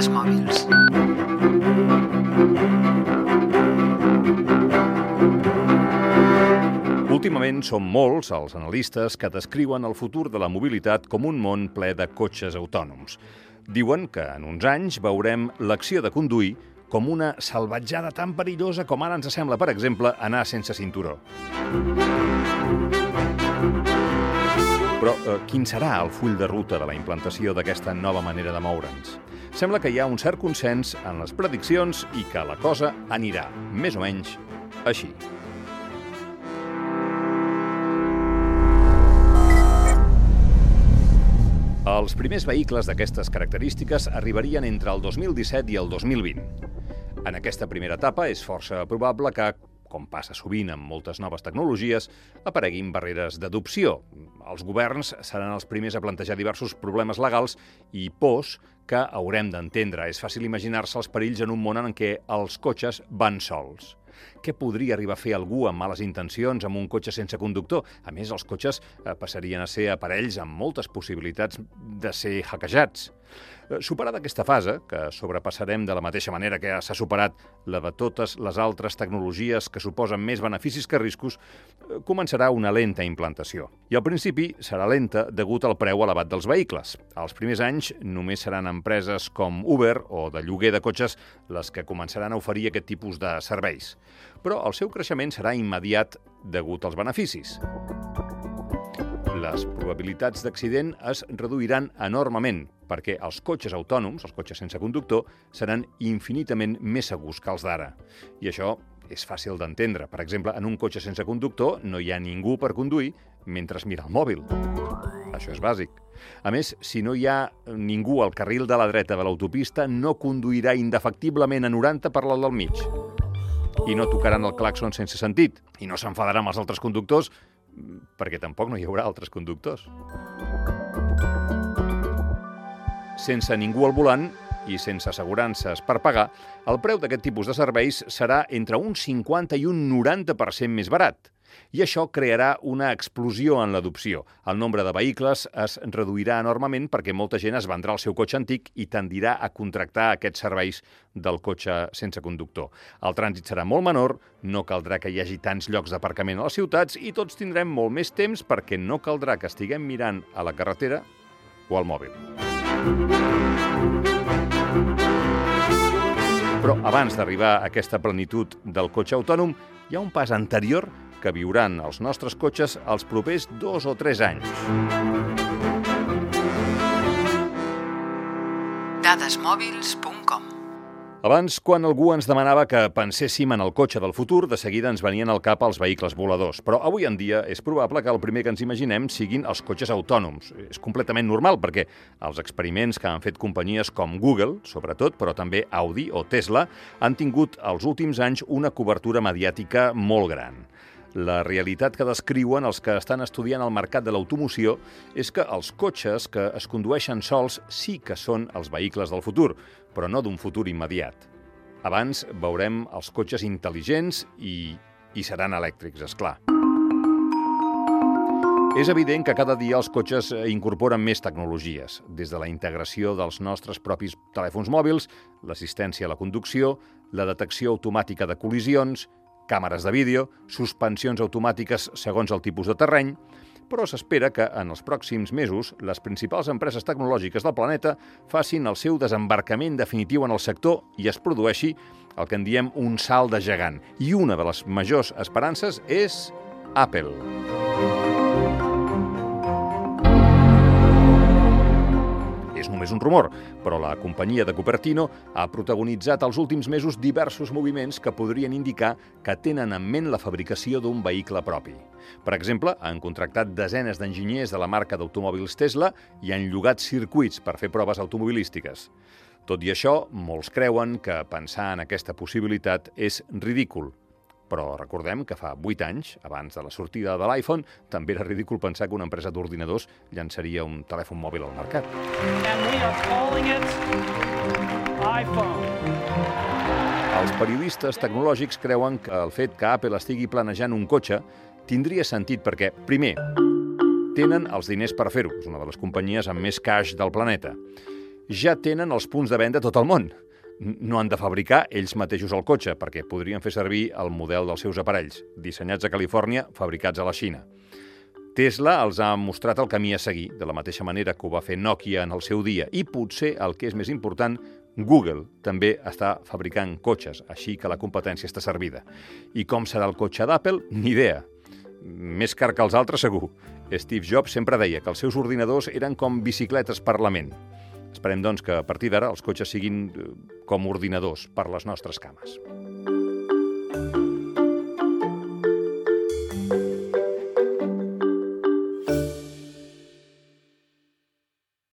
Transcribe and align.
Dades 0.00 0.14
mòbils. 0.16 0.60
Últimament 7.12 7.60
són 7.60 7.84
molts 7.84 8.30
els 8.32 8.56
analistes 8.56 9.18
que 9.20 9.28
descriuen 9.28 9.84
el 9.84 9.92
futur 9.98 10.30
de 10.32 10.40
la 10.40 10.48
mobilitat 10.48 11.04
com 11.04 11.28
un 11.28 11.36
món 11.36 11.68
ple 11.74 11.92
de 11.92 12.08
cotxes 12.16 12.56
autònoms. 12.56 13.18
Diuen 13.68 14.08
que 14.08 14.24
en 14.38 14.48
uns 14.48 14.64
anys 14.64 15.02
veurem 15.04 15.50
l'acció 15.60 16.00
de 16.00 16.14
conduir 16.16 16.54
com 16.88 17.12
una 17.12 17.34
salvatjada 17.36 18.08
tan 18.08 18.32
perillosa 18.32 18.88
com 18.88 19.04
ara 19.04 19.20
ens 19.20 19.28
sembla, 19.28 19.60
per 19.60 19.68
exemple, 19.68 20.16
anar 20.16 20.46
sense 20.48 20.72
cinturó. 20.80 21.18
Però 25.00 25.14
eh, 25.24 25.38
quin 25.48 25.62
serà 25.64 25.94
el 26.04 26.10
full 26.12 26.34
de 26.36 26.44
ruta 26.44 26.76
de 26.76 26.84
la 26.84 26.92
implantació 26.92 27.54
d'aquesta 27.56 27.94
nova 27.96 28.20
manera 28.20 28.52
de 28.52 28.60
moure'ns? 28.60 29.14
Sembla 29.56 29.80
que 29.80 29.88
hi 29.88 29.96
ha 29.96 30.04
un 30.04 30.18
cert 30.20 30.36
consens 30.38 30.92
en 31.08 31.22
les 31.22 31.32
prediccions 31.32 32.02
i 32.20 32.26
que 32.28 32.42
la 32.44 32.58
cosa 32.60 32.92
anirà, 33.08 33.46
més 33.72 33.96
o 33.96 34.02
menys, 34.04 34.34
així. 34.84 35.08
Els 41.88 42.12
primers 42.20 42.44
vehicles 42.44 42.92
d'aquestes 42.92 43.32
característiques 43.32 44.06
arribarien 44.12 44.68
entre 44.68 44.92
el 44.92 45.00
2017 45.00 45.72
i 45.72 45.80
el 45.80 45.88
2020. 45.88 46.44
En 47.24 47.40
aquesta 47.40 47.66
primera 47.72 47.96
etapa 47.96 48.28
és 48.28 48.44
força 48.44 48.84
probable 48.88 49.32
que, 49.32 49.48
com 49.90 50.06
passa 50.10 50.36
sovint 50.38 50.72
amb 50.72 50.86
moltes 50.88 51.20
noves 51.20 51.44
tecnologies, 51.44 52.08
apareguin 52.48 52.92
barreres 52.94 53.40
d'adopció. 53.42 53.98
Els 54.50 54.64
governs 54.66 55.14
seran 55.26 55.52
els 55.54 55.68
primers 55.68 55.98
a 55.98 56.02
plantejar 56.04 56.38
diversos 56.38 56.74
problemes 56.78 57.20
legals 57.20 57.58
i 57.92 58.08
pors 58.10 58.56
que 58.90 59.02
haurem 59.02 59.52
d'entendre. 59.52 60.08
És 60.10 60.22
fàcil 60.22 60.46
imaginar-se 60.48 60.98
els 60.98 61.10
perills 61.12 61.42
en 61.44 61.52
un 61.54 61.62
món 61.62 61.78
en 61.82 61.94
què 61.94 62.16
els 62.30 62.58
cotxes 62.62 63.02
van 63.10 63.38
sols. 63.44 63.94
Què 64.44 64.52
podria 64.56 64.96
arribar 64.96 65.14
a 65.16 65.20
fer 65.20 65.34
algú 65.36 65.66
amb 65.68 65.80
males 65.80 66.02
intencions 66.04 66.64
amb 66.66 66.80
un 66.80 66.88
cotxe 66.92 67.14
sense 67.14 67.38
conductor? 67.40 67.86
A 68.04 68.12
més, 68.12 68.32
els 68.34 68.44
cotxes 68.44 68.80
eh, 68.80 69.14
passarien 69.14 69.62
a 69.62 69.68
ser 69.70 69.90
aparells 69.94 70.40
amb 70.42 70.58
moltes 70.60 70.90
possibilitats 70.92 71.60
de 72.02 72.12
ser 72.16 72.40
hackejats. 72.42 73.10
Eh, 73.70 73.78
Superada 73.80 74.18
aquesta 74.18 74.44
fase, 74.44 74.80
que 74.88 75.08
sobrepassarem 75.14 75.84
de 75.86 75.94
la 75.94 76.02
mateixa 76.02 76.32
manera 76.32 76.58
que 76.58 76.76
s'ha 76.82 76.96
superat 76.96 77.36
la 77.66 77.80
de 77.80 77.92
totes 77.92 78.36
les 78.38 78.58
altres 78.58 78.96
tecnologies 78.98 79.68
que 79.70 79.82
suposen 79.82 80.20
més 80.20 80.42
beneficis 80.42 80.86
que 80.86 80.98
riscos, 80.98 81.38
eh, 81.38 82.00
començarà 82.06 82.50
una 82.50 82.72
lenta 82.72 83.04
implantació. 83.04 83.70
I 83.90 83.96
al 83.96 84.02
principi 84.02 84.54
serà 84.58 84.88
lenta 84.88 85.26
degut 85.30 85.64
al 85.64 85.76
preu 85.78 86.02
elevat 86.02 86.28
dels 86.28 86.46
vehicles. 86.46 86.96
Els 87.16 87.34
primers 87.34 87.60
anys 87.60 87.92
només 88.00 88.40
seran 88.40 88.66
empreses 88.66 89.30
com 89.30 89.62
Uber 89.64 90.02
o 90.08 90.30
de 90.30 90.42
lloguer 90.42 90.72
de 90.72 90.80
cotxes 90.80 91.16
les 91.48 91.70
que 91.70 91.86
començaran 91.86 92.32
a 92.32 92.36
oferir 92.36 92.68
aquest 92.68 92.86
tipus 92.86 93.18
de 93.18 93.40
serveis. 93.40 93.96
Però 94.42 94.64
el 94.66 94.74
seu 94.74 94.90
creixement 94.90 95.30
serà 95.30 95.54
immediat 95.54 96.16
degut 96.44 96.84
als 96.84 96.96
beneficis 96.96 97.58
les 99.40 99.62
probabilitats 99.78 100.42
d'accident 100.44 100.90
es 101.08 101.22
reduiran 101.40 101.86
enormement 102.04 102.66
perquè 102.90 103.14
els 103.24 103.38
cotxes 103.46 103.72
autònoms, 103.76 104.26
els 104.26 104.34
cotxes 104.36 104.58
sense 104.60 104.78
conductor, 104.82 105.24
seran 105.56 105.86
infinitament 106.04 106.76
més 106.80 107.08
segurs 107.08 107.40
que 107.40 107.52
els 107.52 107.64
d'ara. 107.64 107.94
I 108.42 108.50
això 108.50 108.74
és 109.08 109.24
fàcil 109.26 109.56
d'entendre. 109.58 110.10
Per 110.10 110.20
exemple, 110.20 110.52
en 110.56 110.66
un 110.68 110.76
cotxe 110.76 111.00
sense 111.00 111.24
conductor 111.24 111.80
no 111.84 112.02
hi 112.02 112.10
ha 112.12 112.20
ningú 112.20 112.58
per 112.60 112.74
conduir 112.76 113.14
mentre 113.46 113.80
es 113.80 113.86
mira 113.88 114.04
el 114.04 114.12
mòbil. 114.12 114.42
Això 115.32 115.54
és 115.54 115.62
bàsic. 115.62 115.94
A 116.44 116.52
més, 116.52 116.74
si 116.84 117.00
no 117.00 117.14
hi 117.16 117.24
ha 117.26 117.46
ningú 117.72 118.20
al 118.22 118.34
carril 118.36 118.66
de 118.68 118.76
la 118.76 118.90
dreta 118.90 119.16
de 119.16 119.24
l'autopista, 119.24 119.86
no 119.88 120.18
conduirà 120.20 120.76
indefectiblement 120.76 121.64
a 121.64 121.72
90 121.72 122.12
per 122.12 122.26
l'alt 122.26 122.44
del 122.44 122.52
mig. 122.52 122.84
I 123.88 123.96
no 123.96 124.10
tocaran 124.10 124.44
el 124.44 124.58
claxon 124.58 124.92
sense 124.92 125.16
sentit. 125.16 125.62
I 125.80 125.88
no 125.88 125.96
s'enfadarà 125.96 126.42
amb 126.42 126.52
els 126.52 126.60
altres 126.60 126.82
conductors 126.82 127.30
perquè 128.20 128.40
tampoc 128.42 128.70
no 128.70 128.78
hi 128.78 128.86
haurà 128.88 129.06
altres 129.06 129.32
conductors. 129.32 129.86
Sense 133.20 133.56
ningú 133.56 133.84
al 133.86 133.96
volant 133.96 134.30
i 134.68 134.78
sense 134.78 135.08
assegurances 135.10 135.80
per 135.84 135.98
pagar, 136.04 136.28
el 136.70 136.80
preu 136.84 137.00
d'aquest 137.00 137.24
tipus 137.24 137.48
de 137.48 137.56
serveis 137.56 138.02
serà 138.08 138.42
entre 138.48 138.78
un 138.80 138.96
50 138.96 139.58
i 139.60 139.66
un 139.68 139.86
90% 139.90 140.72
més 140.76 140.90
barat. 140.92 141.30
I 141.72 141.82
això 141.84 142.06
crearà 142.12 142.56
una 142.62 142.90
explosió 142.92 143.60
en 143.62 143.72
l'adopció. 143.74 144.24
El 144.46 144.58
nombre 144.58 144.84
de 144.86 144.92
vehicles 144.96 145.46
es 145.64 145.78
reduirà 145.94 146.40
enormement 146.40 146.88
perquè 146.90 147.14
molta 147.16 147.38
gent 147.38 147.58
es 147.58 147.68
vendrà 147.70 147.94
el 147.96 148.02
seu 148.02 148.14
cotxe 148.14 148.38
antic 148.40 148.70
i 148.74 148.86
tendirà 148.86 149.36
a 149.40 149.50
contractar 149.54 150.10
aquests 150.14 150.44
serveis 150.46 150.82
del 151.14 151.40
cotxe 151.40 151.88
sense 151.96 152.20
conductor. 152.22 152.70
El 153.02 153.16
trànsit 153.18 153.50
serà 153.50 153.64
molt 153.64 153.86
menor, 153.86 154.18
no 154.42 154.64
caldrà 154.64 155.00
que 155.00 155.10
hi 155.10 155.20
hagi 155.20 155.38
tants 155.42 155.68
llocs 155.68 155.90
d'aparcament 155.90 156.38
a 156.38 156.48
les 156.48 156.58
ciutats 156.60 156.98
i 157.00 157.12
tots 157.16 157.38
tindrem 157.38 157.68
molt 157.68 157.94
més 157.94 158.12
temps 158.14 158.44
perquè 158.46 158.78
no 158.78 159.00
caldrà 159.02 159.38
que 159.38 159.50
estiguem 159.50 159.82
mirant 159.86 160.22
a 160.34 160.46
la 160.46 160.54
carretera 160.56 161.02
o 161.70 161.78
al 161.78 161.86
mòbil. 161.86 162.14
Però 166.60 166.76
abans 166.84 167.16
d'arribar 167.16 167.54
a 167.56 167.68
aquesta 167.70 167.98
plenitud 168.04 168.58
del 168.64 168.90
cotxe 168.92 169.16
autònom, 169.16 169.54
hi 169.88 169.96
ha 169.96 170.02
un 170.02 170.10
pas 170.12 170.30
anterior 170.36 170.90
que 171.20 171.32
viuran 171.36 171.78
els 171.84 172.00
nostres 172.00 172.34
cotxes 172.34 172.78
els 172.86 173.04
propers 173.04 173.48
dos 173.60 173.86
o 173.86 173.94
tres 173.94 174.24
anys. 174.24 174.48
Dadesmòbils.com 179.04 180.50
Abans, 181.20 181.58
quan 181.60 181.84
algú 181.84 182.14
ens 182.14 182.24
demanava 182.24 182.62
que 182.64 182.80
penséssim 182.96 183.52
en 183.52 183.60
el 183.60 183.74
cotxe 183.76 184.00
del 184.00 184.14
futur, 184.16 184.46
de 184.48 184.56
seguida 184.56 184.88
ens 184.88 185.02
venien 185.04 185.28
al 185.28 185.42
cap 185.44 185.60
els 185.66 185.76
vehicles 185.76 186.14
voladors. 186.16 186.62
Però 186.64 186.78
avui 186.80 187.04
en 187.04 187.18
dia 187.20 187.42
és 187.44 187.60
probable 187.60 188.00
que 188.00 188.08
el 188.08 188.20
primer 188.22 188.40
que 188.46 188.54
ens 188.54 188.62
imaginem 188.64 189.10
siguin 189.12 189.44
els 189.44 189.60
cotxes 189.60 189.92
autònoms. 189.92 190.48
És 190.72 190.80
completament 190.80 191.28
normal, 191.28 191.60
perquè 191.60 191.84
els 192.24 192.40
experiments 192.40 192.96
que 192.96 193.10
han 193.10 193.20
fet 193.20 193.36
companyies 193.36 193.92
com 193.92 194.16
Google, 194.16 194.62
sobretot, 194.64 195.20
però 195.20 195.36
també 195.36 195.66
Audi 195.68 196.08
o 196.08 196.24
Tesla, 196.24 196.64
han 197.04 197.18
tingut 197.20 197.60
els 197.68 197.84
últims 197.84 198.16
anys 198.24 198.46
una 198.48 198.72
cobertura 198.72 199.20
mediàtica 199.20 199.90
molt 199.92 200.32
gran. 200.32 200.62
La 201.18 201.40
realitat 201.42 201.96
que 201.98 202.06
descriuen 202.06 202.68
els 202.68 202.78
que 202.78 202.94
estan 202.94 203.24
estudiant 203.24 203.64
el 203.64 203.72
mercat 203.74 204.04
de 204.06 204.12
l'automoció 204.14 204.76
és 205.18 205.32
que 205.34 205.42
els 205.42 205.72
cotxes 205.74 206.28
que 206.30 206.44
es 206.54 206.68
condueixen 206.70 207.18
sols 207.22 207.58
sí 207.66 207.98
que 207.98 208.14
són 208.14 208.46
els 208.54 208.70
vehicles 208.70 209.10
del 209.10 209.24
futur, 209.24 209.56
però 209.94 210.06
no 210.06 210.22
d'un 210.22 210.38
futur 210.38 210.68
immediat. 210.70 211.26
Abans 211.82 212.22
veurem 212.38 212.84
els 212.94 213.10
cotxes 213.10 213.42
intel·ligents 213.42 214.22
i, 214.38 214.76
i 215.18 215.26
seran 215.26 215.56
elèctrics, 215.58 216.06
és 216.06 216.14
clar. 216.14 216.36
És 218.78 218.86
evident 218.88 219.24
que 219.26 219.34
cada 219.34 219.56
dia 219.58 219.80
els 219.80 219.88
cotxes 219.90 220.28
incorporen 220.46 221.02
més 221.02 221.18
tecnologies, 221.18 222.04
des 222.06 222.30
de 222.30 222.38
la 222.38 222.46
integració 222.46 223.16
dels 223.18 223.40
nostres 223.42 223.80
propis 223.82 224.14
telèfons 224.36 224.70
mòbils, 224.70 225.08
l'assistència 225.42 226.06
a 226.06 226.12
la 226.12 226.16
conducció, 226.20 226.76
la 227.10 227.26
detecció 227.26 227.74
automàtica 227.74 228.28
de 228.30 228.38
col·lisions, 228.38 229.08
càmeres 229.50 229.82
de 229.86 229.92
vídeo, 229.94 230.28
suspensions 230.46 231.20
automàtiques 231.20 231.90
segons 231.98 232.30
el 232.30 232.42
tipus 232.44 232.70
de 232.70 232.78
terreny, 232.78 233.14
però 233.70 233.86
s'espera 233.86 234.32
que 234.34 234.48
en 234.58 234.72
els 234.74 234.82
pròxims 234.86 235.32
mesos 235.36 235.72
les 235.86 236.02
principals 236.02 236.50
empreses 236.50 236.86
tecnològiques 236.86 237.46
del 237.46 237.54
planeta 237.54 237.94
facin 238.30 238.66
el 238.66 238.78
seu 238.78 238.98
desembarcament 238.98 239.78
definitiu 239.78 240.26
en 240.26 240.34
el 240.34 240.42
sector 240.42 240.82
i 240.98 241.06
es 241.10 241.22
produeixi 241.22 241.76
el 242.18 242.26
que 242.26 242.40
en 242.40 242.46
diem 242.46 242.72
un 242.74 242.98
salt 242.98 243.30
de 243.34 243.40
gegant. 243.40 243.78
I 244.02 244.14
una 244.18 244.36
de 244.36 244.48
les 244.50 244.66
majors 244.66 245.14
esperances 245.16 245.78
és 245.86 246.26
Apple. 246.74 247.14
És 252.60 252.68
només 252.68 252.90
un 252.92 253.00
rumor, 253.00 253.30
però 253.64 253.78
la 253.80 253.94
companyia 253.96 254.44
de 254.44 254.52
Cupertino 254.52 255.06
ha 255.32 255.46
protagonitzat 255.48 256.26
els 256.26 256.36
últims 256.42 256.68
mesos 256.68 256.98
diversos 257.00 257.52
moviments 257.56 257.96
que 258.04 258.12
podrien 258.12 258.52
indicar 258.52 258.96
que 259.24 259.36
tenen 259.40 259.72
en 259.72 259.86
ment 259.94 260.10
la 260.12 260.20
fabricació 260.20 260.82
d'un 260.84 261.00
vehicle 261.02 261.40
propi. 261.46 261.72
Per 262.24 262.34
exemple, 262.36 262.74
han 262.84 263.00
contractat 263.00 263.54
desenes 263.56 264.00
d'enginyers 264.00 264.52
de 264.52 264.60
la 264.60 264.68
marca 264.68 264.98
d'automòbils 265.00 265.56
Tesla 265.56 265.92
i 266.20 266.34
han 266.36 266.50
llogat 266.52 266.84
circuits 266.84 267.40
per 267.40 267.56
fer 267.56 267.72
proves 267.72 268.02
automobilístiques. 268.02 268.90
Tot 269.48 269.64
i 269.64 269.72
això, 269.72 270.04
molts 270.12 270.52
creuen 270.52 270.98
que 271.00 271.16
pensar 271.32 271.72
en 271.72 271.86
aquesta 271.86 272.12
possibilitat 272.14 272.92
és 272.94 273.22
ridícul, 273.32 273.88
però 274.50 274.74
recordem 274.78 275.24
que 275.24 275.38
fa 275.38 275.54
8 275.54 275.86
anys, 275.86 276.16
abans 276.26 276.58
de 276.58 276.64
la 276.66 276.72
sortida 276.74 277.16
de 277.20 277.28
l'iPhone, 277.30 277.64
també 277.88 278.16
era 278.16 278.26
ridícul 278.26 278.58
pensar 278.58 278.88
que 278.88 278.98
una 278.98 279.06
empresa 279.06 279.30
d'ordinadors 279.30 279.86
llançaria 280.12 280.66
un 280.66 280.82
telèfon 280.84 281.20
mòbil 281.22 281.46
al 281.46 281.54
mercat. 281.54 281.86
and 282.50 282.60
we 282.66 282.76
are 282.82 282.96
calling 283.06 283.46
it 283.46 283.64
iPhone. 285.00 285.54
Els 287.20 287.32
periodistes 287.36 287.98
tecnològics 288.00 288.58
creuen 288.62 288.98
que 289.04 289.12
el 289.12 289.32
fet 289.34 289.56
que 289.58 289.66
Apple 289.68 289.96
estigui 289.96 290.28
planejant 290.30 290.72
un 290.72 290.86
cotxe 290.88 291.20
tindria 291.68 292.04
sentit 292.04 292.42
perquè, 292.42 292.70
primer, 292.86 293.14
tenen 294.16 294.48
els 294.50 294.70
diners 294.70 294.94
per 294.96 295.10
fer-ho, 295.12 295.32
és 295.38 295.46
una 295.50 295.60
de 295.60 295.68
les 295.68 295.78
companyies 295.80 296.28
amb 296.30 296.40
més 296.40 296.60
cash 296.60 296.96
del 296.98 297.12
planeta. 297.12 297.54
ja 298.30 298.54
tenen 298.54 298.92
els 298.92 299.08
punts 299.10 299.30
de 299.30 299.36
venda 299.36 299.58
a 299.58 299.62
tot 299.62 299.76
el 299.76 299.84
món. 299.84 300.04
No 300.60 300.98
han 301.00 301.08
de 301.08 301.16
fabricar 301.16 301.62
ells 301.72 301.94
mateixos 301.96 302.34
el 302.36 302.44
cotxe, 302.44 302.74
perquè 302.76 303.06
podrien 303.08 303.40
fer 303.40 303.52
servir 303.54 303.86
el 303.96 304.10
model 304.12 304.50
dels 304.50 304.60
seus 304.60 304.76
aparells, 304.76 305.22
dissenyats 305.40 305.86
a 305.88 305.90
Califòrnia, 305.92 306.42
fabricats 306.52 307.00
a 307.00 307.06
la 307.06 307.14
Xina. 307.16 307.40
Tesla 308.36 308.74
els 308.84 309.00
ha 309.00 309.14
mostrat 309.16 309.58
el 309.58 309.70
camí 309.72 309.94
a 309.96 309.98
seguir, 309.98 310.28
de 310.36 310.44
la 310.44 310.52
mateixa 310.52 310.84
manera 310.84 311.14
que 311.16 311.24
ho 311.26 311.30
va 311.32 311.40
fer 311.40 311.56
Nokia 311.56 312.04
en 312.04 312.12
el 312.12 312.20
seu 312.20 312.44
dia, 312.44 312.68
i 312.76 312.84
potser, 312.84 313.38
el 313.40 313.56
que 313.56 313.70
és 313.70 313.74
més 313.74 313.88
important, 313.88 314.36
Google 314.76 315.24
també 315.42 315.78
està 315.88 316.18
fabricant 316.28 316.76
cotxes, 316.84 317.24
així 317.32 317.56
que 317.56 317.68
la 317.72 317.78
competència 317.80 318.28
està 318.28 318.44
servida. 318.44 318.84
I 319.32 319.46
com 319.48 319.64
serà 319.64 319.88
el 319.88 319.96
cotxe 319.96 320.28
d'Apple? 320.28 320.60
Ni 320.70 320.92
idea. 320.92 321.22
Més 321.82 322.36
car 322.36 322.52
que 322.52 322.62
els 322.62 322.76
altres, 322.76 323.00
segur. 323.00 323.30
Steve 323.72 324.04
Jobs 324.04 324.36
sempre 324.36 324.60
deia 324.60 324.84
que 324.84 324.92
els 324.92 325.00
seus 325.00 325.16
ordinadors 325.16 325.70
eren 325.72 325.96
com 325.96 326.20
bicicletes 326.20 326.84
per 326.84 326.98
la 327.00 327.10
ment. 327.10 327.32
Esperem, 327.92 328.22
doncs, 328.22 328.44
que 328.46 328.54
a 328.60 328.66
partir 328.66 328.92
d'ara 328.92 329.10
els 329.10 329.22
cotxes 329.24 329.50
siguin 329.50 329.84
eh, 329.90 330.08
com 330.46 330.68
ordinadors 330.70 331.28
per 331.34 331.48
les 331.50 331.66
nostres 331.66 331.98
cames. 332.02 332.38